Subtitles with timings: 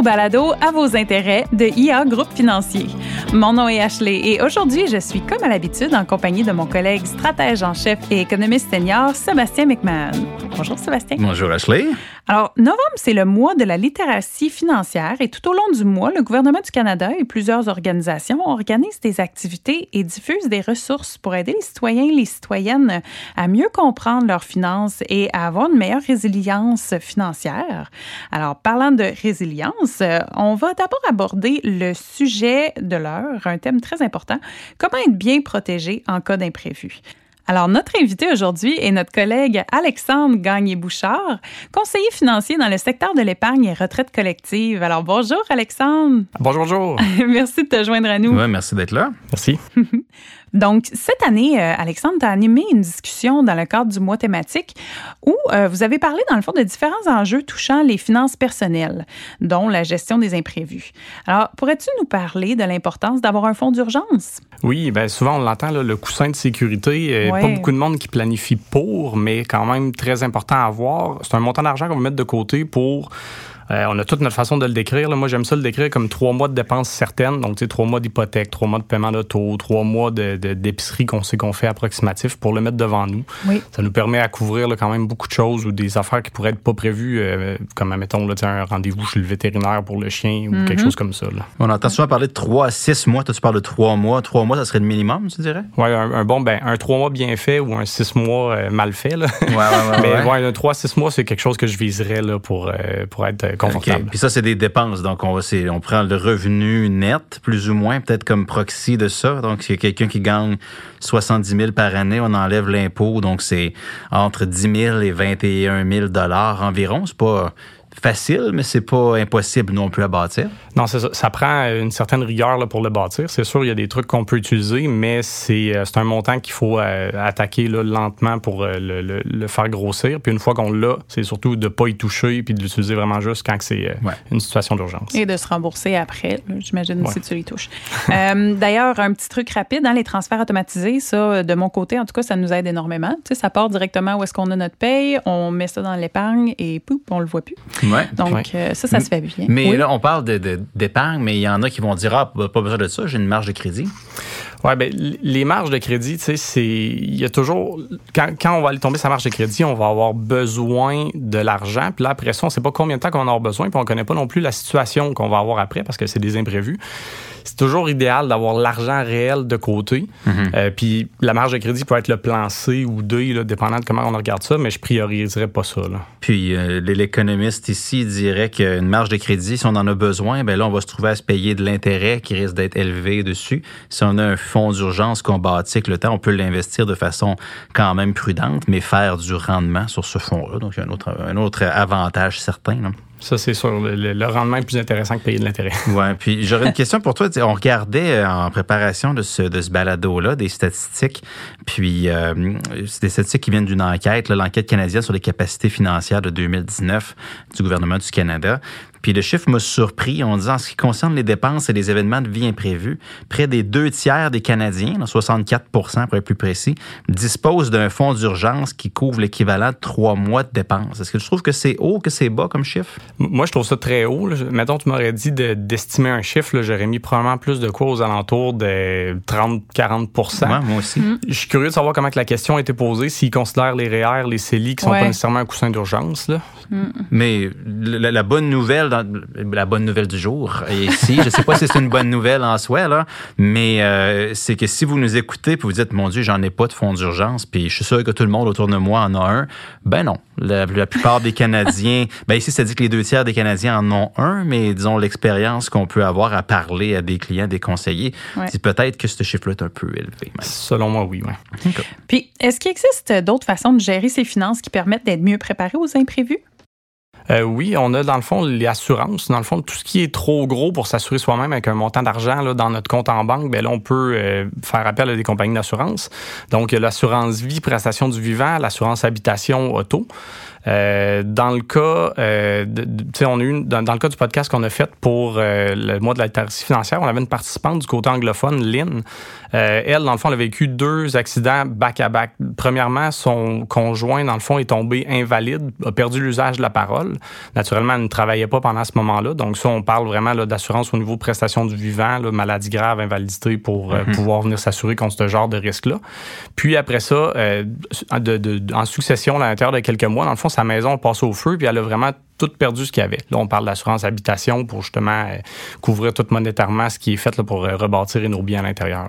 [0.00, 2.86] au balado À vos intérêts de IA Groupe Financier.
[3.32, 6.66] Mon nom est Ashley et aujourd'hui, je suis comme à l'habitude en compagnie de mon
[6.66, 10.10] collègue stratège en chef et économiste senior, Sébastien McMahon.
[10.56, 11.16] Bonjour Sébastien.
[11.20, 11.86] Bonjour Ashley.
[12.26, 16.12] Alors, novembre, c'est le mois de la littératie financière et tout au long du mois,
[16.14, 21.34] le gouvernement du Canada et plusieurs organisations organisent des activités et diffusent des ressources pour
[21.34, 23.00] aider les citoyens et les citoyennes
[23.36, 27.90] à mieux comprendre leurs finances et à avoir une meilleure résilience financière.
[28.30, 30.02] Alors, parlant de résilience,
[30.36, 34.38] on va d'abord aborder le sujet de l'heure, un thème très important,
[34.78, 37.00] comment être bien protégé en cas d'imprévu.
[37.50, 41.40] Alors, notre invité aujourd'hui est notre collègue Alexandre Gagné-Bouchard,
[41.72, 44.84] conseiller financier dans le secteur de l'épargne et retraite collective.
[44.84, 46.22] Alors, bonjour Alexandre.
[46.38, 46.96] Bonjour, bonjour.
[47.26, 48.38] merci de te joindre à nous.
[48.38, 49.10] Oui, merci d'être là.
[49.32, 49.58] Merci.
[50.52, 54.16] Donc, cette année, euh, Alexandre, tu as animé une discussion dans le cadre du mois
[54.16, 54.74] thématique
[55.24, 59.06] où euh, vous avez parlé, dans le fond, de différents enjeux touchant les finances personnelles,
[59.40, 60.92] dont la gestion des imprévus.
[61.26, 64.40] Alors, pourrais-tu nous parler de l'importance d'avoir un fonds d'urgence?
[64.62, 67.30] Oui, bien souvent, on l'entend, le coussin de sécurité.
[67.30, 71.18] Pas beaucoup de monde qui planifie pour, mais quand même très important à avoir.
[71.22, 73.10] C'est un montant d'argent qu'on va mettre de côté pour
[73.70, 75.08] euh, on a toute notre façon de le décrire.
[75.10, 77.40] Moi, j'aime ça le décrire comme trois mois de dépenses certaines.
[77.40, 81.22] Donc, tu sais, trois mois d'hypothèque, trois mois de paiement d'auto, trois mois d'épicerie qu'on
[81.22, 83.22] sait qu'on fait approximatif pour le mettre devant nous.
[83.46, 83.62] Oui.
[83.70, 86.50] Ça nous permet à couvrir quand même beaucoup de choses ou des affaires qui pourraient
[86.50, 90.48] être pas prévues, euh, comme, mettons, là, un rendez-vous chez le vétérinaire pour le chien
[90.48, 90.84] ou quelque mm-hmm.
[90.84, 91.26] chose comme ça.
[91.60, 93.22] On entend souvent parler de trois à six mois.
[93.22, 94.20] Toi, tu parles de trois mois.
[94.22, 95.62] Trois mois, ça serait le minimum, tu dirais?
[95.76, 98.92] Oui, un, bon, ben, un trois mois bien fait ou un six mois euh, mal
[98.92, 99.16] fait.
[99.16, 99.26] Là.
[99.42, 100.44] Ouais, ouais, Mais ouais.
[100.44, 102.72] un trois à six mois, c'est quelque chose que je viserais là, pour,
[103.10, 104.06] pour être confortable.
[104.06, 105.02] Puis ça, des dépenses.
[105.02, 109.40] Donc, on, on prend le revenu net, plus ou moins, peut-être comme proxy de ça.
[109.40, 110.56] Donc, s'il y a quelqu'un qui gagne
[111.00, 113.20] 70 000 par année, on enlève l'impôt.
[113.20, 113.74] Donc, c'est
[114.10, 117.06] entre 10 000 et 21 000 dollars environ.
[117.06, 117.54] C'est pas
[118.00, 120.48] facile, mais c'est pas impossible non plus à bâtir.
[120.76, 121.08] Non, c'est ça.
[121.12, 123.28] Ça prend une certaine rigueur là, pour le bâtir.
[123.28, 126.38] C'est sûr, il y a des trucs qu'on peut utiliser, mais c'est euh, un montant
[126.40, 130.20] qu'il faut euh, attaquer là, lentement pour euh, le, le, faire grossir.
[130.20, 132.94] Puis une fois qu'on l'a, c'est surtout de ne pas y toucher puis de l'utiliser
[132.94, 133.96] vraiment juste quand c'est
[134.30, 135.14] une situation d'urgence.
[135.14, 137.68] Et de se rembourser après, j'imagine, si tu y touches.
[138.08, 142.04] D'ailleurs, un petit truc rapide, dans hein, les transferts automatisés, ça, de mon côté, en
[142.04, 143.14] tout cas, ça nous aide énormément.
[143.24, 145.96] Tu sais, ça part directement où est-ce qu'on a notre paye, on met ça dans
[145.96, 147.56] l'épargne et pouf, on le voit plus.
[148.14, 149.46] Donc, euh, ça, ça se fait bien.
[149.48, 152.32] Mais là, on parle d'épargne, de, mais il y en a qui vont dire Ah,
[152.32, 153.88] pas besoin de ça, j'ai une marge de crédit.
[154.64, 154.90] Oui, bien,
[155.22, 156.64] les marges de crédit, tu sais, c'est.
[156.64, 157.80] Il y a toujours.
[158.14, 161.38] Quand, quand, on va aller tomber sa marge de crédit, on va avoir besoin de
[161.38, 161.90] l'argent.
[161.94, 163.70] Puis là, après ça, on ne sait pas combien de temps qu'on va avoir besoin.
[163.70, 166.06] Puis on ne connaît pas non plus la situation qu'on va avoir après parce que
[166.06, 166.78] c'est des imprévus
[167.44, 170.06] c'est toujours idéal d'avoir l'argent réel de côté.
[170.26, 170.50] Mhm.
[170.54, 173.78] Euh, puis la marge de crédit peut être le plan C ou D, là, dépendant
[173.78, 175.82] de comment on regarde ça, mais je prioriserais pas ça.
[175.82, 176.06] Là.
[176.20, 180.56] Puis euh, l'économiste ici dirait qu'une marge de crédit, si on en a besoin, ben
[180.56, 183.62] là, on va se trouver à se payer de l'intérêt qui risque d'être élevé dessus.
[183.88, 187.36] Si on a un fonds d'urgence qu'on bâtit le temps, on peut l'investir de façon
[187.72, 190.58] quand même prudente, mais faire du rendement sur ce fonds-là.
[190.58, 192.74] Donc, il y a un autre, un autre avantage certain.
[192.74, 192.90] Là.
[193.20, 193.80] Ça, c'est sûr.
[193.80, 195.70] Le, rendement est plus intéressant que payer de l'intérêt.
[195.88, 196.04] Oui.
[196.18, 197.28] Puis j'aurais une question pour toi.
[197.42, 201.22] On regardait euh, en préparation de ce, de ce balado-là des statistiques.
[201.66, 202.54] Puis euh,
[202.86, 207.14] c'est des statistiques qui viennent d'une enquête, l'enquête canadienne sur les capacités financières de 2019
[207.56, 208.60] du gouvernement du Canada.
[209.02, 211.90] Puis le chiffre m'a surpris en disant, en ce qui concerne les dépenses et les
[211.90, 216.74] événements de vie imprévus, près des deux tiers des Canadiens, 64% pour être plus précis,
[217.08, 221.00] disposent d'un fonds d'urgence qui couvre l'équivalent de trois mois de dépenses.
[221.00, 222.98] Est-ce que tu trouves que c'est haut, que c'est bas comme chiffre?
[223.18, 224.28] Moi, je trouve ça très haut.
[224.50, 228.54] Mettons, tu m'aurais dit d'estimer un chiffre, j'aurais mis probablement plus de quoi aux alentours
[228.54, 230.08] de 30-40
[230.42, 231.02] ouais, Moi aussi.
[231.26, 233.88] Je suis curieux de savoir comment que la question a été posée, s'ils considèrent les
[233.88, 236.28] REER, les CELI qui sont pas nécessairement un coussin d'urgence.
[236.70, 236.84] Mm.
[237.10, 241.16] Mais la bonne nouvelle, la bonne nouvelle du jour ici.
[241.16, 243.06] Je ne sais pas si c'est une bonne nouvelle en soi, là,
[243.38, 246.50] mais euh, c'est que si vous nous écoutez et vous dites, mon Dieu, j'en ai
[246.50, 249.00] pas de fonds d'urgence, puis je suis sûr que tout le monde autour de moi
[249.00, 249.46] en a un,
[249.84, 250.16] ben non.
[250.38, 253.92] La, plupart des Canadiens, ben ici, ça dit que les deux tiers des Canadiens en
[253.92, 258.14] ont un, mais disons, l'expérience qu'on peut avoir à parler à des clients, des conseillers,
[258.48, 260.32] c'est peut-être que ce chiffre-là est un peu élevé.
[260.40, 261.22] Selon moi, oui.
[262.08, 265.76] Puis, est-ce qu'il existe d'autres façons de gérer ses finances qui permettent d'être mieux préparé
[265.76, 266.38] aux imprévus?
[267.28, 269.28] Euh, oui, on a dans le fond les assurances.
[269.28, 272.02] Dans le fond, tout ce qui est trop gros pour s'assurer soi-même avec un montant
[272.02, 275.22] d'argent dans notre compte en banque, ben là, on peut euh, faire appel à des
[275.22, 276.10] compagnies d'assurance.
[276.50, 280.06] Donc, l'assurance vie, prestation du vivant, l'assurance habitation auto.
[280.66, 282.66] Euh, dans le cas, euh,
[283.22, 286.14] on a eu dans, le cas du podcast qu'on a fait pour euh, le mois
[286.14, 289.02] de la littératie financière, on avait une participante du côté anglophone, Lynn.
[289.54, 292.32] Euh, elle, dans le fond, elle a vécu deux accidents back à back.
[292.56, 297.16] Premièrement, son conjoint, dans le fond, est tombé invalide, a perdu l'usage de la parole.
[297.56, 299.34] Naturellement, elle ne travaillait pas pendant ce moment-là.
[299.34, 303.00] Donc ça, on parle vraiment d'assurance au niveau de prestation du vivant, là, maladie grave,
[303.00, 304.14] invalidité, pour euh, mhm.
[304.14, 305.98] pouvoir venir s'assurer contre ce genre de risque-là.
[306.54, 307.64] Puis après ça, euh,
[308.18, 311.32] de, en succession, à l'intérieur de quelques mois, dans le fond, sa maison passe au
[311.32, 313.18] feu, puis elle a vraiment tout perdu ce qu'il y avait.
[313.30, 315.38] Là, on parle d'assurance habitation pour justement euh,
[315.80, 319.08] couvrir tout monétairement ce qui est fait là, pour rebâtir nos biens à l'intérieur.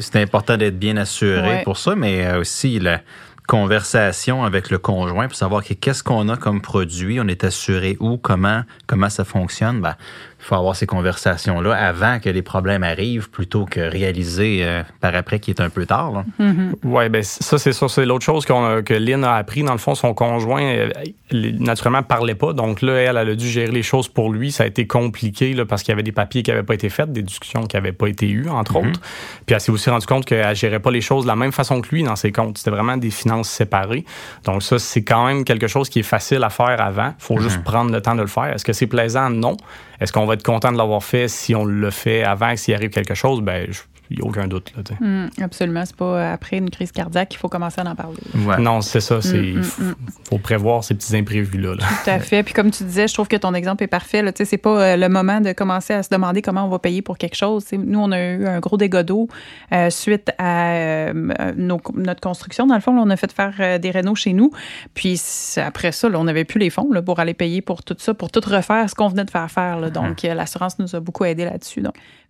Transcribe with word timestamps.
c'est 0.00 0.22
important 0.22 0.56
d'être 0.56 0.78
bien 0.78 0.96
assuré 0.96 1.62
pour 1.64 1.76
ça, 1.76 1.94
mais 1.94 2.34
aussi 2.36 2.78
la 2.78 3.00
conversation 3.46 4.44
avec 4.44 4.70
le 4.70 4.78
conjoint 4.78 5.26
pour 5.26 5.36
savoir 5.36 5.62
qu'est-ce 5.62 6.02
qu'on 6.02 6.28
a 6.28 6.36
comme 6.36 6.60
produit, 6.60 7.20
on 7.20 7.28
est 7.28 7.44
assuré 7.44 7.96
où, 8.00 8.16
comment, 8.16 8.62
comment 8.86 9.10
ça 9.10 9.24
fonctionne. 9.24 9.80
Ben, 9.80 9.96
il 10.42 10.46
faut 10.46 10.56
avoir 10.56 10.74
ces 10.74 10.86
conversations-là 10.86 11.72
avant 11.72 12.18
que 12.18 12.28
les 12.28 12.42
problèmes 12.42 12.82
arrivent 12.82 13.30
plutôt 13.30 13.64
que 13.64 13.78
réaliser 13.78 14.58
euh, 14.62 14.82
par 15.00 15.14
après 15.14 15.38
qui 15.38 15.52
est 15.52 15.60
un 15.60 15.70
peu 15.70 15.86
tard. 15.86 16.24
Mm-hmm. 16.40 16.72
Oui, 16.82 17.08
ben 17.10 17.22
ça, 17.22 17.58
c'est 17.58 17.72
ça. 17.72 17.86
C'est 17.88 18.04
l'autre 18.04 18.24
chose 18.24 18.44
que 18.44 18.94
Lynn 18.94 19.22
a 19.22 19.36
appris. 19.36 19.62
Dans 19.62 19.72
le 19.72 19.78
fond, 19.78 19.94
son 19.94 20.14
conjoint, 20.14 20.62
euh, 20.62 20.90
naturellement, 21.32 22.02
parlait 22.02 22.34
pas. 22.34 22.54
Donc 22.54 22.82
là, 22.82 22.94
elle, 22.94 23.16
elle 23.16 23.28
a 23.28 23.34
dû 23.36 23.48
gérer 23.48 23.70
les 23.70 23.84
choses 23.84 24.08
pour 24.08 24.32
lui. 24.32 24.50
Ça 24.50 24.64
a 24.64 24.66
été 24.66 24.84
compliqué 24.84 25.54
là, 25.54 25.64
parce 25.64 25.84
qu'il 25.84 25.92
y 25.92 25.94
avait 25.94 26.02
des 26.02 26.10
papiers 26.10 26.42
qui 26.42 26.50
n'avaient 26.50 26.64
pas 26.64 26.74
été 26.74 26.88
faits, 26.88 27.12
des 27.12 27.22
discussions 27.22 27.66
qui 27.66 27.76
n'avaient 27.76 27.92
pas 27.92 28.08
été 28.08 28.28
eues, 28.28 28.48
entre 28.48 28.80
mm-hmm. 28.80 28.88
autres. 28.88 29.00
Puis 29.46 29.54
elle 29.54 29.60
s'est 29.60 29.70
aussi 29.70 29.90
rendu 29.90 30.06
compte 30.06 30.24
qu'elle 30.24 30.56
gérait 30.56 30.80
pas 30.80 30.90
les 30.90 31.00
choses 31.00 31.22
de 31.22 31.28
la 31.28 31.36
même 31.36 31.52
façon 31.52 31.80
que 31.80 31.88
lui 31.94 32.02
dans 32.02 32.16
ses 32.16 32.32
comptes. 32.32 32.58
C'était 32.58 32.70
vraiment 32.70 32.96
des 32.96 33.10
finances 33.10 33.31
séparées. 33.42 34.04
Donc 34.44 34.62
ça, 34.62 34.78
c'est 34.78 35.02
quand 35.02 35.26
même 35.26 35.44
quelque 35.44 35.66
chose 35.66 35.88
qui 35.88 36.00
est 36.00 36.04
facile 36.04 36.44
à 36.44 36.50
faire 36.50 36.80
avant. 36.80 37.14
Il 37.18 37.22
faut 37.22 37.38
juste 37.38 37.58
mm-hmm. 37.58 37.62
prendre 37.62 37.92
le 37.92 38.00
temps 38.00 38.14
de 38.14 38.20
le 38.20 38.26
faire. 38.26 38.52
Est-ce 38.52 38.64
que 38.64 38.72
c'est 38.72 38.86
plaisant? 38.86 39.30
Non. 39.30 39.56
Est-ce 40.00 40.12
qu'on 40.12 40.26
va 40.26 40.34
être 40.34 40.42
content 40.42 40.72
de 40.72 40.76
l'avoir 40.76 41.02
fait 41.02 41.28
si 41.28 41.54
on 41.54 41.64
le 41.64 41.90
fait 41.90 42.24
avant, 42.24 42.56
s'il 42.56 42.74
arrive 42.74 42.90
quelque 42.90 43.14
chose? 43.14 43.40
Ben, 43.40 43.66
je 43.70 43.80
il 44.10 44.18
n'y 44.18 44.22
a 44.22 44.28
aucun 44.28 44.46
doute. 44.46 44.72
Là, 44.76 44.82
mm, 45.00 45.30
absolument. 45.42 45.84
C'est 45.86 45.96
pas 45.96 46.32
après 46.32 46.58
une 46.58 46.70
crise 46.70 46.92
cardiaque 46.92 47.30
qu'il 47.30 47.38
faut 47.38 47.48
commencer 47.48 47.80
à 47.80 47.88
en 47.88 47.94
parler. 47.94 48.18
Non, 48.58 48.80
c'est 48.80 49.00
ça. 49.00 49.20
Il 49.24 49.58
mm, 49.58 49.60
mm, 49.60 49.94
faut, 50.24 50.38
prévoir 50.38 50.84
ces 50.84 50.94
petits 50.94 51.16
imprévus-là. 51.16 51.76
Tout 51.76 52.10
à 52.10 52.18
fait. 52.18 52.42
Puis 52.42 52.52
comme 52.52 52.70
tu 52.70 52.84
disais, 52.84 53.08
je 53.08 53.14
trouve 53.14 53.28
que 53.28 53.36
ton 53.36 53.54
exemple 53.54 53.84
est 53.84 53.88
parfait. 53.88 54.22
Ce 54.36 54.42
n'est 54.50 54.58
pas 54.58 54.82
euh, 54.82 54.96
le 54.96 55.08
moment 55.08 55.40
de 55.40 55.52
commencer 55.52 55.94
à 55.94 56.02
se 56.02 56.10
demander 56.10 56.42
comment 56.42 56.66
on 56.66 56.68
va 56.68 56.78
payer 56.78 57.00
pour 57.00 57.16
quelque 57.16 57.36
chose. 57.36 57.64
nous, 57.72 57.98
on 57.98 58.12
a 58.12 58.20
eu 58.20 58.46
un 58.46 58.60
gros 58.60 58.76
dégât 58.76 59.02
d'eau 59.02 59.28
euh, 59.72 59.88
suite 59.90 60.30
à 60.38 60.72
euh, 60.72 61.12
notre 61.56 62.20
construction. 62.20 62.66
Dans 62.66 62.74
le 62.74 62.80
fond, 62.80 62.96
on 62.96 63.08
a 63.10 63.16
fait 63.16 63.32
faire 63.32 63.78
des 63.80 63.90
rénaux 63.90 64.14
chez 64.14 64.32
nous. 64.32 64.50
Puis 64.94 65.20
après 65.56 65.92
ça, 65.92 66.08
on 66.14 66.24
n'avait 66.24 66.44
plus 66.44 66.58
les 66.58 66.70
fonds 66.70 66.90
pour 67.04 67.20
aller 67.20 67.34
payer 67.34 67.62
pour 67.62 67.82
tout 67.82 67.96
ça, 67.98 68.14
pour 68.14 68.30
tout 68.30 68.42
refaire 68.44 68.88
ce 68.90 68.94
qu'on 68.94 69.08
venait 69.08 69.24
de 69.24 69.30
faire 69.30 69.50
faire. 69.50 69.90
Donc, 69.90 70.22
l'assurance 70.22 70.78
nous 70.78 70.94
a 70.94 71.00
beaucoup 71.00 71.24
aidé 71.24 71.44
là-dessus. 71.44 71.82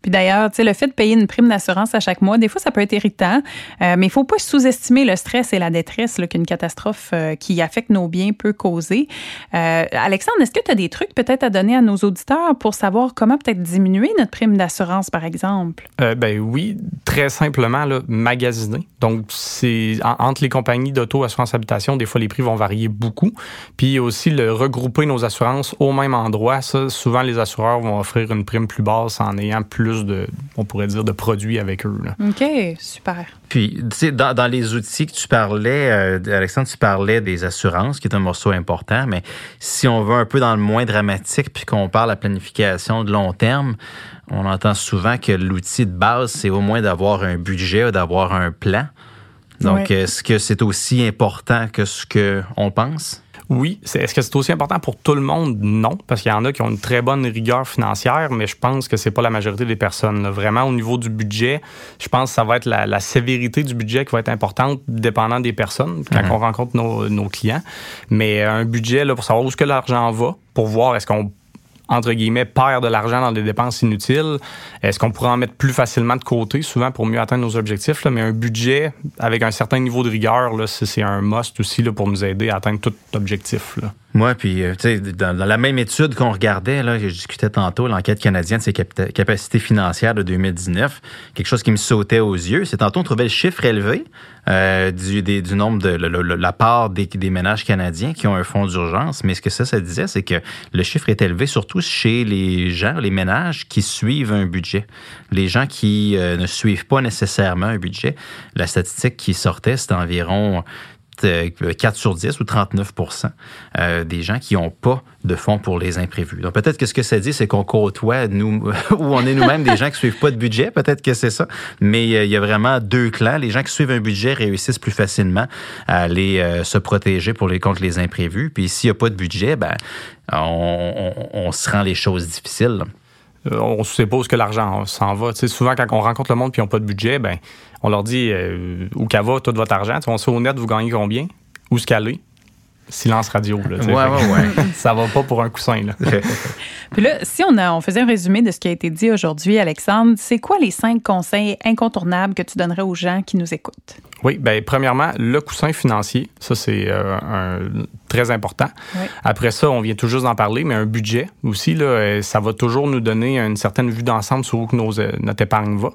Puis 0.03 0.11
d'ailleurs, 0.11 0.51
le 0.59 0.73
fait 0.73 0.89
de 0.89 0.93
payer 0.93 1.15
une 1.15 1.27
prime 1.27 1.47
à 1.69 2.00
chaque 2.00 2.23
mois. 2.23 2.38
Des 2.38 2.49
fois, 2.49 2.61
ça 2.61 2.70
peut 2.70 2.81
être 2.81 2.93
irritant, 2.93 3.43
euh, 3.81 3.94
mais 3.97 4.06
il 4.06 4.09
ne 4.09 4.12
faut 4.12 4.25
pas 4.25 4.38
sous-estimer 4.38 5.05
le 5.05 5.17
stress 5.17 5.53
et 5.53 5.59
la 5.59 5.70
détresse 5.70 6.20
qu'une 6.31 6.47
catastrophe 6.47 7.11
euh, 7.12 7.35
qui 7.35 7.61
affecte 7.61 7.91
nos 7.91 8.09
biens 8.09 8.32
peut 8.32 8.53
causer. 8.53 9.09
Euh, 9.55 9.85
Alexandre, 9.93 10.41
est-ce 10.41 10.50
que 10.50 10.61
tu 10.64 10.70
as 10.70 10.75
des 10.75 10.88
trucs 10.88 11.14
peut-être 11.14 11.43
à 11.43 11.50
donner 11.50 11.76
à 11.76 11.81
nos 11.81 11.97
auditeurs 11.97 12.56
pour 12.59 12.75
savoir 12.75 13.14
comment 13.14 13.38
peut-être 13.38 13.62
diminuer 13.62 14.11
notre 14.19 14.31
prime 14.31 14.56
d'assurance, 14.56 15.11
par 15.11 15.25
exemple? 15.25 15.88
ben 15.99 16.41
oui, 16.41 16.76
très 17.05 17.29
simplement, 17.29 17.87
magasiner. 18.08 18.87
Donc, 19.00 19.26
c'est 19.29 19.99
entre 20.03 20.43
les 20.43 20.49
compagnies 20.49 20.93
d'auto, 20.93 21.25
assurance 21.25 21.55
habitation, 21.55 21.97
des 21.97 22.06
fois, 22.06 22.20
les 22.20 22.29
prix 22.29 22.43
vont 22.43 22.55
varier 22.55 22.88
beaucoup. 22.88 23.32
Puis 23.76 23.99
aussi, 23.99 24.31
le 24.31 24.53
regrouper 24.53 25.06
nos 25.06 25.25
assurances 25.25 25.75
au 25.79 25.93
même 25.93 26.15
endroit. 26.15 26.61
Souvent, 26.62 27.23
les 27.23 27.38
assureurs 27.38 27.81
vont 27.81 27.99
offrir 27.99 28.31
une 28.32 28.44
prime 28.44 28.67
plus 28.67 28.82
basse 28.82 29.20
en 29.20 29.37
ayant 29.38 29.62
plus 29.62 30.05
de, 30.05 30.26
on 30.56 30.65
pourrait 30.65 30.87
dire, 30.87 31.05
de 31.05 31.12
produits 31.12 31.52
avec 31.59 31.87
eux. 31.87 31.99
OK, 32.21 32.45
super. 32.79 33.27
Puis, 33.49 33.83
tu 33.91 33.97
sais, 33.97 34.13
dans, 34.13 34.35
dans, 34.35 34.47
les 34.47 34.75
outils 34.75 35.07
que 35.07 35.13
tu 35.13 35.29
parlais, 35.29 35.91
euh, 35.91 36.19
Alexandre, 36.27 36.69
tu 36.69 36.77
parlais 36.77 37.21
des 37.21 37.45
assurances, 37.45 38.01
qui 38.01 38.09
est 38.09 38.15
un 38.15 38.21
morceau 38.21 38.51
important, 38.51 39.07
mais 39.07 39.23
si 39.59 39.87
on 39.89 40.03
veut 40.03 40.15
un 40.15 40.25
peu 40.25 40.41
dans 40.41 40.55
le 40.55 40.63
moins 40.63 40.85
dramatique, 40.85 41.53
puis 41.53 41.65
qu'on 41.65 41.89
parle 41.89 42.09
de 42.09 42.13
la 42.13 42.17
planification 42.17 43.05
de 43.05 43.13
long 43.13 43.33
terme, 43.33 43.77
on 44.31 44.47
entend 44.47 44.75
souvent 44.75 45.19
que 45.19 45.33
l'outil 45.33 45.87
de 45.87 45.93
base, 45.93 46.33
c'est 46.33 46.51
au 46.51 46.61
moins 46.61 46.81
d'avoir 46.81 47.23
un 47.23 47.37
budget, 47.37 47.93
d'avoir 47.93 48.33
un 48.33 48.51
plan. 48.53 48.87
Donc, 49.61 49.91
est-ce 49.91 50.23
que 50.23 50.39
c'est 50.39 50.63
aussi 50.63 51.07
important 51.07 51.69
que 51.69 51.85
ce 51.85 52.05
qu'on 52.07 52.71
pense? 52.71 53.22
Oui. 53.49 53.81
Est-ce 53.83 54.15
que 54.15 54.23
c'est 54.23 54.37
aussi 54.37 54.53
important 54.53 54.79
pour 54.79 54.97
tout 54.97 55.15
le 55.15 55.21
monde? 55.21 55.59
Non, 55.61 55.99
parce 56.06 56.23
qu'il 56.23 56.31
y 56.31 56.35
en 56.35 56.44
a 56.44 56.53
qui 56.53 56.62
ont 56.62 56.71
une 56.71 56.79
très 56.79 57.03
bonne 57.03 57.27
rigueur 57.27 57.67
financière, 57.69 58.31
mais 58.31 58.47
je 58.47 58.56
pense 58.56 58.89
que 58.89 58.97
c'est 58.97 59.11
pas 59.11 59.23
la 59.23 59.31
majorité 59.31 59.65
des 59.65 59.77
personnes. 59.77 60.29
Vraiment, 60.29 60.62
au 60.65 60.73
niveau 60.73 60.99
du 60.99 61.11
budget, 61.11 61.61
je 62.00 62.09
pense 62.09 62.31
que 62.31 62.35
ça 62.35 62.44
va 62.44 62.56
être 62.56 62.67
la, 62.67 63.00
sévérité 63.00 63.62
du 63.62 63.75
budget 63.75 64.05
qui 64.05 64.12
va 64.12 64.21
être 64.21 64.29
importante, 64.29 64.81
dépendant 64.89 65.41
des 65.41 65.53
personnes, 65.53 66.05
quand 66.11 66.23
mhm. 66.23 66.31
on 66.31 66.39
rencontre 66.39 66.77
nos, 66.77 67.09
nos, 67.09 67.29
clients. 67.29 67.62
Mais 68.11 68.43
un 68.43 68.65
budget, 68.65 69.05
là, 69.05 69.15
pour 69.15 69.25
savoir 69.25 69.44
où 69.44 69.49
est-ce 69.49 69.56
que 69.56 69.65
l'argent 69.65 70.11
va, 70.12 70.37
pour 70.55 70.67
voir 70.67 70.97
est-ce 70.97 71.06
qu'on 71.06 71.33
entre 71.88 72.12
guillemets, 72.12 72.44
perd 72.44 72.82
de 72.82 72.88
l'argent 72.88 73.20
dans 73.20 73.32
des 73.32 73.43
dépenses 73.43 73.82
inutiles. 73.82 74.38
Est-ce 74.82 74.99
qu'on 74.99 75.11
pourrait 75.11 75.31
en 75.31 75.37
mettre 75.37 75.55
plus 75.55 75.73
facilement 75.73 76.17
de 76.17 76.25
côté, 76.25 76.62
souvent 76.62 76.90
pour 76.90 77.06
mieux 77.06 77.20
atteindre 77.20 77.44
nos 77.44 77.56
objectifs? 77.56 78.05
Là, 78.05 78.11
mais 78.11 78.20
un 78.20 78.32
budget 78.32 78.93
avec 79.19 79.43
un 79.43 79.50
certain 79.50 79.79
niveau 79.79 80.02
de 80.02 80.11
rigueur, 80.11 80.52
c'est 80.67 81.02
un 81.02 81.20
must 81.20 81.58
aussi 81.61 81.82
là, 81.82 81.93
pour 81.93 82.08
nous 82.08 82.25
aider 82.25 82.50
à 82.50 82.56
atteindre 82.56 82.81
tout 82.81 82.94
objectif. 83.14 83.79
Là. 83.81 83.93
Moi, 84.14 84.35
puis, 84.35 84.62
euh, 84.62 84.75
tu 84.75 84.82
sais, 84.82 85.00
dans, 85.00 85.32
la 85.32 85.56
même 85.56 85.79
étude 85.79 86.14
qu'on 86.14 86.32
regardait, 86.32 86.82
là, 86.82 86.99
je 86.99 87.06
discutais 87.06 87.49
tantôt, 87.49 87.88
l'enquête 87.88 88.20
canadienne 88.20 88.59
de 88.59 88.64
ses 88.64 88.73
capacités 88.75 89.59
financières 89.59 90.14
de 90.14 90.23
2019, 90.23 91.00
quelque 91.35 91.47
chose 91.47 91.62
qui 91.62 91.70
me 91.70 91.76
sautait 91.76 92.20
aux 92.20 92.35
yeux, 92.35 92.64
c'est 92.67 92.79
tantôt 92.79 93.00
on 93.00 93.05
trouvait 93.05 93.25
le 93.25 93.31
chiffre 93.31 93.64
élevé 93.64 94.05
euh, 94.49 94.91
du, 94.91 95.55
nombre 95.55 95.81
de 95.81 96.35
la 96.35 96.53
part 96.53 96.91
des, 96.91 97.09
ménages 97.31 97.64
canadiens 97.64 98.12
qui 98.12 98.26
ont 98.26 98.35
un 98.35 98.43
fonds 98.43 98.67
d'urgence, 98.67 99.23
mais 99.23 99.35
ce 99.35 99.41
que 99.41 99.50
ça, 99.50 99.64
ça 99.64 99.81
disait, 99.81 100.09
c'est 100.09 100.25
que 100.25 100.41
le 100.73 100.82
chiffre 100.82 101.08
est 101.08 101.23
élevé 101.23 101.47
surtout 101.47 101.81
chez 101.81 102.25
les 102.25 102.70
gens, 102.70 102.94
les 102.99 103.11
ménages 103.11 103.69
qui 103.69 103.82
suivent 103.82 104.32
un 104.32 104.47
budget. 104.47 104.87
Les 105.31 105.47
gens 105.47 105.67
qui 105.67 106.17
euh, 106.17 106.37
ne 106.37 106.47
suivent 106.47 106.87
pas 106.87 107.00
nécessairement 107.00 107.67
un 107.67 107.79
budget. 107.79 108.17
La 108.56 108.67
statistique 108.67 109.17
qui 109.17 109.32
sortait, 109.32 109.76
c'était 109.76 109.94
environ 109.94 110.65
4 111.21 111.25
euh, 111.25 111.93
sur 111.95 112.15
10 112.15 112.41
ou 112.41 112.45
39% 112.45 113.31
euh, 113.79 114.05
des 114.05 114.23
gens 114.23 114.39
qui 114.39 114.55
n'ont 114.55 114.71
pas 114.71 115.03
de 115.25 115.37
fonds 115.37 115.59
pour 115.59 115.79
les 115.79 115.99
imprévus. 115.99 116.41
Donc 116.41 116.55
peut-être 116.55 116.79
que 116.79 116.87
ce 116.87 116.95
que 116.95 117.03
ça 117.03 117.19
dit, 117.19 117.33
c'est 117.33 117.47
qu'on 117.47 117.65
côtoie, 117.65 118.29
nous, 118.29 118.71
ou 118.91 119.05
on 119.05 119.25
est 119.27 119.35
nous-mêmes 119.35 119.63
des 119.63 119.77
gens 119.77 119.91
qui 119.91 119.97
suivent 119.97 120.19
pas 120.19 120.31
de 120.31 120.37
budget, 120.37 120.71
peut-être 120.71 121.03
que 121.03 121.15
c'est 121.15 121.31
ça, 121.31 121.47
mais 121.81 122.15
euh, 122.15 122.25
il 122.25 122.31
y 122.31 122.37
a 122.37 122.41
vraiment 122.41 122.81
deux 122.81 123.11
clans. 123.11 123.37
Les 123.37 123.51
gens 123.51 123.63
qui 123.63 123.73
suivent 123.73 123.91
un 123.91 124.01
budget 124.01 124.33
réussissent 124.33 124.79
plus 124.79 124.93
facilement 124.93 125.47
à 125.87 126.03
aller 126.03 126.63
se 126.65 126.79
protéger 126.79 127.35
pour 127.35 127.49
les 127.49 127.61
contre 127.61 127.83
les 127.83 127.99
imprévus. 127.99 128.51
Puis 128.51 128.69
s'il 128.69 128.89
n'y 128.89 128.93
a 128.93 128.95
pas 128.95 129.11
de 129.11 129.15
budget, 129.15 129.57
ben, 129.57 129.75
on, 130.33 131.51
se 131.53 131.71
rend 131.71 131.83
les 131.83 131.95
choses 131.95 132.29
difficiles. 132.29 132.83
On 133.51 133.82
suppose 133.84 134.29
que 134.29 134.37
l'argent 134.37 134.84
s'en 134.87 135.15
va. 135.15 135.32
souvent, 135.34 135.75
quand 135.75 135.87
on 135.91 136.01
rencontre 136.01 136.31
le 136.31 136.37
monde 136.37 136.53
et 136.55 136.58
ils 136.58 136.61
n'ont 136.61 136.69
pas 136.69 136.79
de 136.79 136.84
budget, 136.84 137.19
ben 137.19 137.39
on 137.82 137.89
leur 137.89 138.05
dit 138.05 138.31
euh, 138.31 138.89
où 138.94 139.06
qu'elle 139.06 139.25
va 139.25 139.41
tout 139.41 139.53
votre 139.55 139.72
argent. 139.72 139.99
on 140.06 140.19
sait 140.19 140.31
au 140.31 140.41
net, 140.41 140.58
vous 140.58 140.67
gagnez 140.67 140.91
combien? 140.91 141.27
Où 141.70 141.79
ce? 141.79 142.20
Silence 142.93 143.31
radio. 143.31 143.58
Là, 143.69 143.79
ouais, 143.79 143.94
ouais, 143.94 144.32
ouais. 144.32 144.65
ça 144.75 144.93
va 144.93 145.06
pas 145.06 145.22
pour 145.22 145.43
un 145.43 145.49
coussin. 145.49 145.82
Là. 145.82 145.94
Puis 146.93 147.03
là, 147.03 147.19
si 147.22 147.43
on, 147.43 147.56
a, 147.56 147.72
on 147.72 147.81
faisait 147.81 148.01
un 148.01 148.06
résumé 148.06 148.43
de 148.43 148.51
ce 148.51 148.61
qui 148.61 148.69
a 148.69 148.70
été 148.70 148.91
dit 148.91 149.11
aujourd'hui, 149.11 149.58
Alexandre, 149.58 150.15
c'est 150.19 150.39
quoi 150.39 150.58
les 150.61 150.70
cinq 150.70 151.03
conseils 151.03 151.56
incontournables 151.65 152.34
que 152.34 152.43
tu 152.43 152.58
donnerais 152.58 152.82
aux 152.82 152.94
gens 152.94 153.22
qui 153.22 153.39
nous 153.39 153.55
écoutent? 153.55 153.96
Oui, 154.22 154.39
bien, 154.39 154.61
premièrement, 154.65 155.11
le 155.19 155.41
coussin 155.41 155.72
financier, 155.72 156.29
ça, 156.39 156.55
c'est 156.55 156.84
euh, 156.89 157.17
un, 157.17 157.61
très 158.08 158.31
important. 158.31 158.69
Après 159.25 159.51
ça, 159.51 159.70
on 159.70 159.81
vient 159.81 159.94
toujours 159.94 160.22
d'en 160.22 160.34
parler, 160.34 160.63
mais 160.63 160.75
un 160.75 160.87
budget 160.87 161.29
aussi, 161.43 161.75
là, 161.75 161.87
euh, 161.87 162.22
ça 162.22 162.41
va 162.41 162.53
toujours 162.53 162.87
nous 162.87 163.01
donner 163.01 163.41
une 163.41 163.56
certaine 163.56 163.91
vue 163.91 164.03
d'ensemble 164.03 164.44
sur 164.44 164.58
où 164.58 164.69
nos, 164.72 164.93
notre 165.20 165.43
épargne 165.43 165.79
va. 165.79 165.91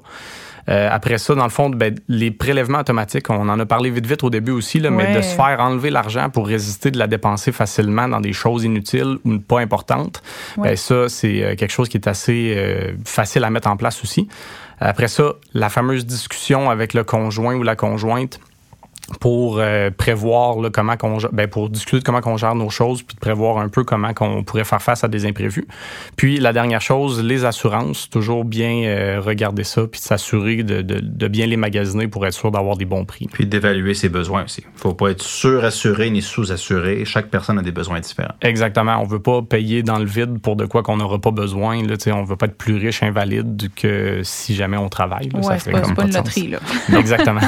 Euh, 0.68 0.88
après 0.90 1.18
ça, 1.18 1.34
dans 1.34 1.44
le 1.44 1.50
fond, 1.50 1.70
ben, 1.70 1.94
les 2.08 2.30
prélèvements 2.30 2.80
automatiques, 2.80 3.30
on 3.30 3.48
en 3.48 3.58
a 3.58 3.66
parlé 3.66 3.90
vite 3.90 4.06
vite 4.06 4.22
au 4.22 4.30
début 4.30 4.52
aussi, 4.52 4.78
là, 4.78 4.90
mais 4.90 5.14
de 5.14 5.22
se 5.22 5.34
faire 5.34 5.58
enlever 5.60 5.90
l'argent 5.90 6.30
pour 6.30 6.46
résister 6.46 6.90
de 6.90 6.98
la 6.98 7.06
dépenser 7.06 7.52
facilement 7.52 8.08
dans 8.08 8.20
des 8.20 8.32
choses 8.32 8.64
inutiles 8.64 9.18
ou 9.24 9.38
pas 9.38 9.60
importantes, 9.60 10.22
ben, 10.56 10.76
ça, 10.76 11.08
c'est 11.08 11.42
euh, 11.42 11.56
quelque 11.56 11.72
chose 11.72 11.88
qui 11.88 11.96
est 11.96 12.08
assez 12.08 12.54
euh, 12.56 12.92
facile 13.04 13.44
à 13.44 13.50
mettre 13.50 13.68
en 13.68 13.76
place 13.76 14.02
aussi. 14.02 14.28
Après 14.80 15.08
ça, 15.08 15.34
la 15.54 15.70
fameuse 15.70 16.06
discussion 16.06 16.70
avec 16.70 16.94
le 16.94 17.02
conjoint 17.02 17.56
ou 17.56 17.62
la 17.62 17.74
conjointe 17.74 18.38
pour 19.20 19.58
euh, 19.58 19.90
prévoir 19.90 20.60
là, 20.60 20.68
comment 20.70 20.96
qu'on 20.96 21.18
ben, 21.32 21.48
pour 21.48 21.70
discuter 21.70 22.00
de 22.00 22.04
comment 22.04 22.20
on 22.26 22.36
gère 22.36 22.54
nos 22.54 22.68
choses 22.68 23.02
puis 23.02 23.14
de 23.14 23.20
prévoir 23.20 23.58
un 23.58 23.68
peu 23.68 23.82
comment 23.82 24.12
qu'on 24.12 24.44
pourrait 24.44 24.64
faire 24.64 24.82
face 24.82 25.02
à 25.02 25.08
des 25.08 25.24
imprévus. 25.24 25.66
Puis 26.16 26.38
la 26.38 26.52
dernière 26.52 26.82
chose, 26.82 27.22
les 27.22 27.44
assurances, 27.44 28.10
toujours 28.10 28.44
bien 28.44 28.84
euh, 28.84 29.20
regarder 29.20 29.64
ça 29.64 29.86
puis 29.86 30.00
s'assurer 30.00 30.62
de, 30.62 30.82
de, 30.82 31.00
de, 31.00 31.28
bien 31.28 31.46
les 31.46 31.56
magasiner 31.56 32.06
pour 32.06 32.26
être 32.26 32.34
sûr 32.34 32.50
d'avoir 32.50 32.76
des 32.76 32.84
bons 32.84 33.06
prix. 33.06 33.28
Puis 33.32 33.46
d'évaluer 33.46 33.94
ses 33.94 34.10
besoins 34.10 34.44
aussi. 34.44 34.62
Il 34.74 34.80
faut 34.80 34.94
pas 34.94 35.10
être 35.10 35.22
surassuré 35.22 36.10
ni 36.10 36.20
sous-assuré. 36.20 37.04
Chaque 37.04 37.28
personne 37.28 37.58
a 37.58 37.62
des 37.62 37.72
besoins 37.72 38.00
différents. 38.00 38.34
Exactement. 38.42 39.00
On 39.00 39.04
veut 39.04 39.22
pas 39.22 39.40
payer 39.40 39.82
dans 39.82 39.98
le 39.98 40.04
vide 40.04 40.38
pour 40.40 40.56
de 40.56 40.66
quoi 40.66 40.82
qu'on 40.82 40.98
n'aura 40.98 41.18
pas 41.18 41.30
besoin. 41.30 41.82
Là, 41.82 41.94
on 42.12 42.24
veut 42.24 42.36
pas 42.36 42.46
être 42.46 42.58
plus 42.58 42.76
riche 42.76 43.02
invalide 43.02 43.70
que 43.74 44.20
si 44.22 44.54
jamais 44.54 44.76
on 44.76 44.88
travaille. 44.88 45.30
Là, 45.30 45.40
ouais, 45.40 45.58
c'est 45.58 45.70
pas, 45.70 45.80
pas 45.80 46.04
une 46.04 46.12
loterie. 46.12 46.48
Là. 46.48 46.58
Exactement. 46.98 47.40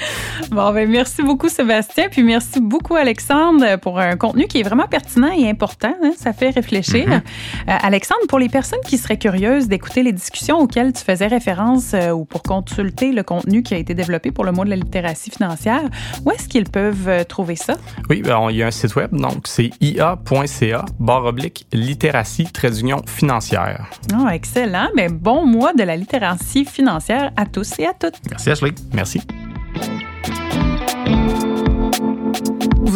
bon, 0.50 0.72
ben 0.72 0.88
merci 0.88 1.07
Merci 1.08 1.22
beaucoup, 1.22 1.48
Sébastien. 1.48 2.08
Puis 2.10 2.22
merci 2.22 2.60
beaucoup, 2.60 2.94
Alexandre, 2.94 3.76
pour 3.76 3.98
un 3.98 4.18
contenu 4.18 4.46
qui 4.46 4.60
est 4.60 4.62
vraiment 4.62 4.86
pertinent 4.86 5.32
et 5.32 5.48
important. 5.48 5.94
Hein. 6.04 6.12
Ça 6.18 6.34
fait 6.34 6.50
réfléchir. 6.50 7.08
Mm-hmm. 7.08 7.22
Euh, 7.70 7.76
Alexandre, 7.80 8.20
pour 8.28 8.38
les 8.38 8.50
personnes 8.50 8.82
qui 8.86 8.98
seraient 8.98 9.16
curieuses 9.16 9.68
d'écouter 9.68 10.02
les 10.02 10.12
discussions 10.12 10.58
auxquelles 10.58 10.92
tu 10.92 11.02
faisais 11.02 11.26
référence 11.26 11.94
euh, 11.94 12.10
ou 12.10 12.26
pour 12.26 12.42
consulter 12.42 13.12
le 13.12 13.22
contenu 13.22 13.62
qui 13.62 13.72
a 13.72 13.78
été 13.78 13.94
développé 13.94 14.32
pour 14.32 14.44
le 14.44 14.52
mois 14.52 14.66
de 14.66 14.70
la 14.70 14.76
littératie 14.76 15.30
financière, 15.30 15.80
où 16.26 16.30
est-ce 16.30 16.46
qu'ils 16.46 16.68
peuvent 16.68 17.08
euh, 17.08 17.24
trouver 17.24 17.56
ça? 17.56 17.76
Oui, 18.10 18.20
ben, 18.20 18.46
il 18.50 18.56
y 18.56 18.62
a 18.62 18.66
un 18.66 18.70
site 18.70 18.94
web, 18.94 19.10
donc 19.10 19.48
c'est 19.48 19.70
ia.ca, 19.80 20.84
barre 21.00 21.24
oblique, 21.24 21.66
littératie, 21.72 22.52
trait 22.52 22.70
d'union 22.70 23.00
financière. 23.06 23.88
Oh, 24.14 24.28
excellent. 24.28 24.88
Mais 24.94 25.08
bon 25.08 25.46
mois 25.46 25.72
de 25.72 25.84
la 25.84 25.96
littératie 25.96 26.66
financière 26.66 27.32
à 27.38 27.46
tous 27.46 27.78
et 27.78 27.86
à 27.86 27.94
toutes. 27.94 28.20
Merci, 28.28 28.50
Ashley. 28.50 28.74
Merci. 28.92 29.22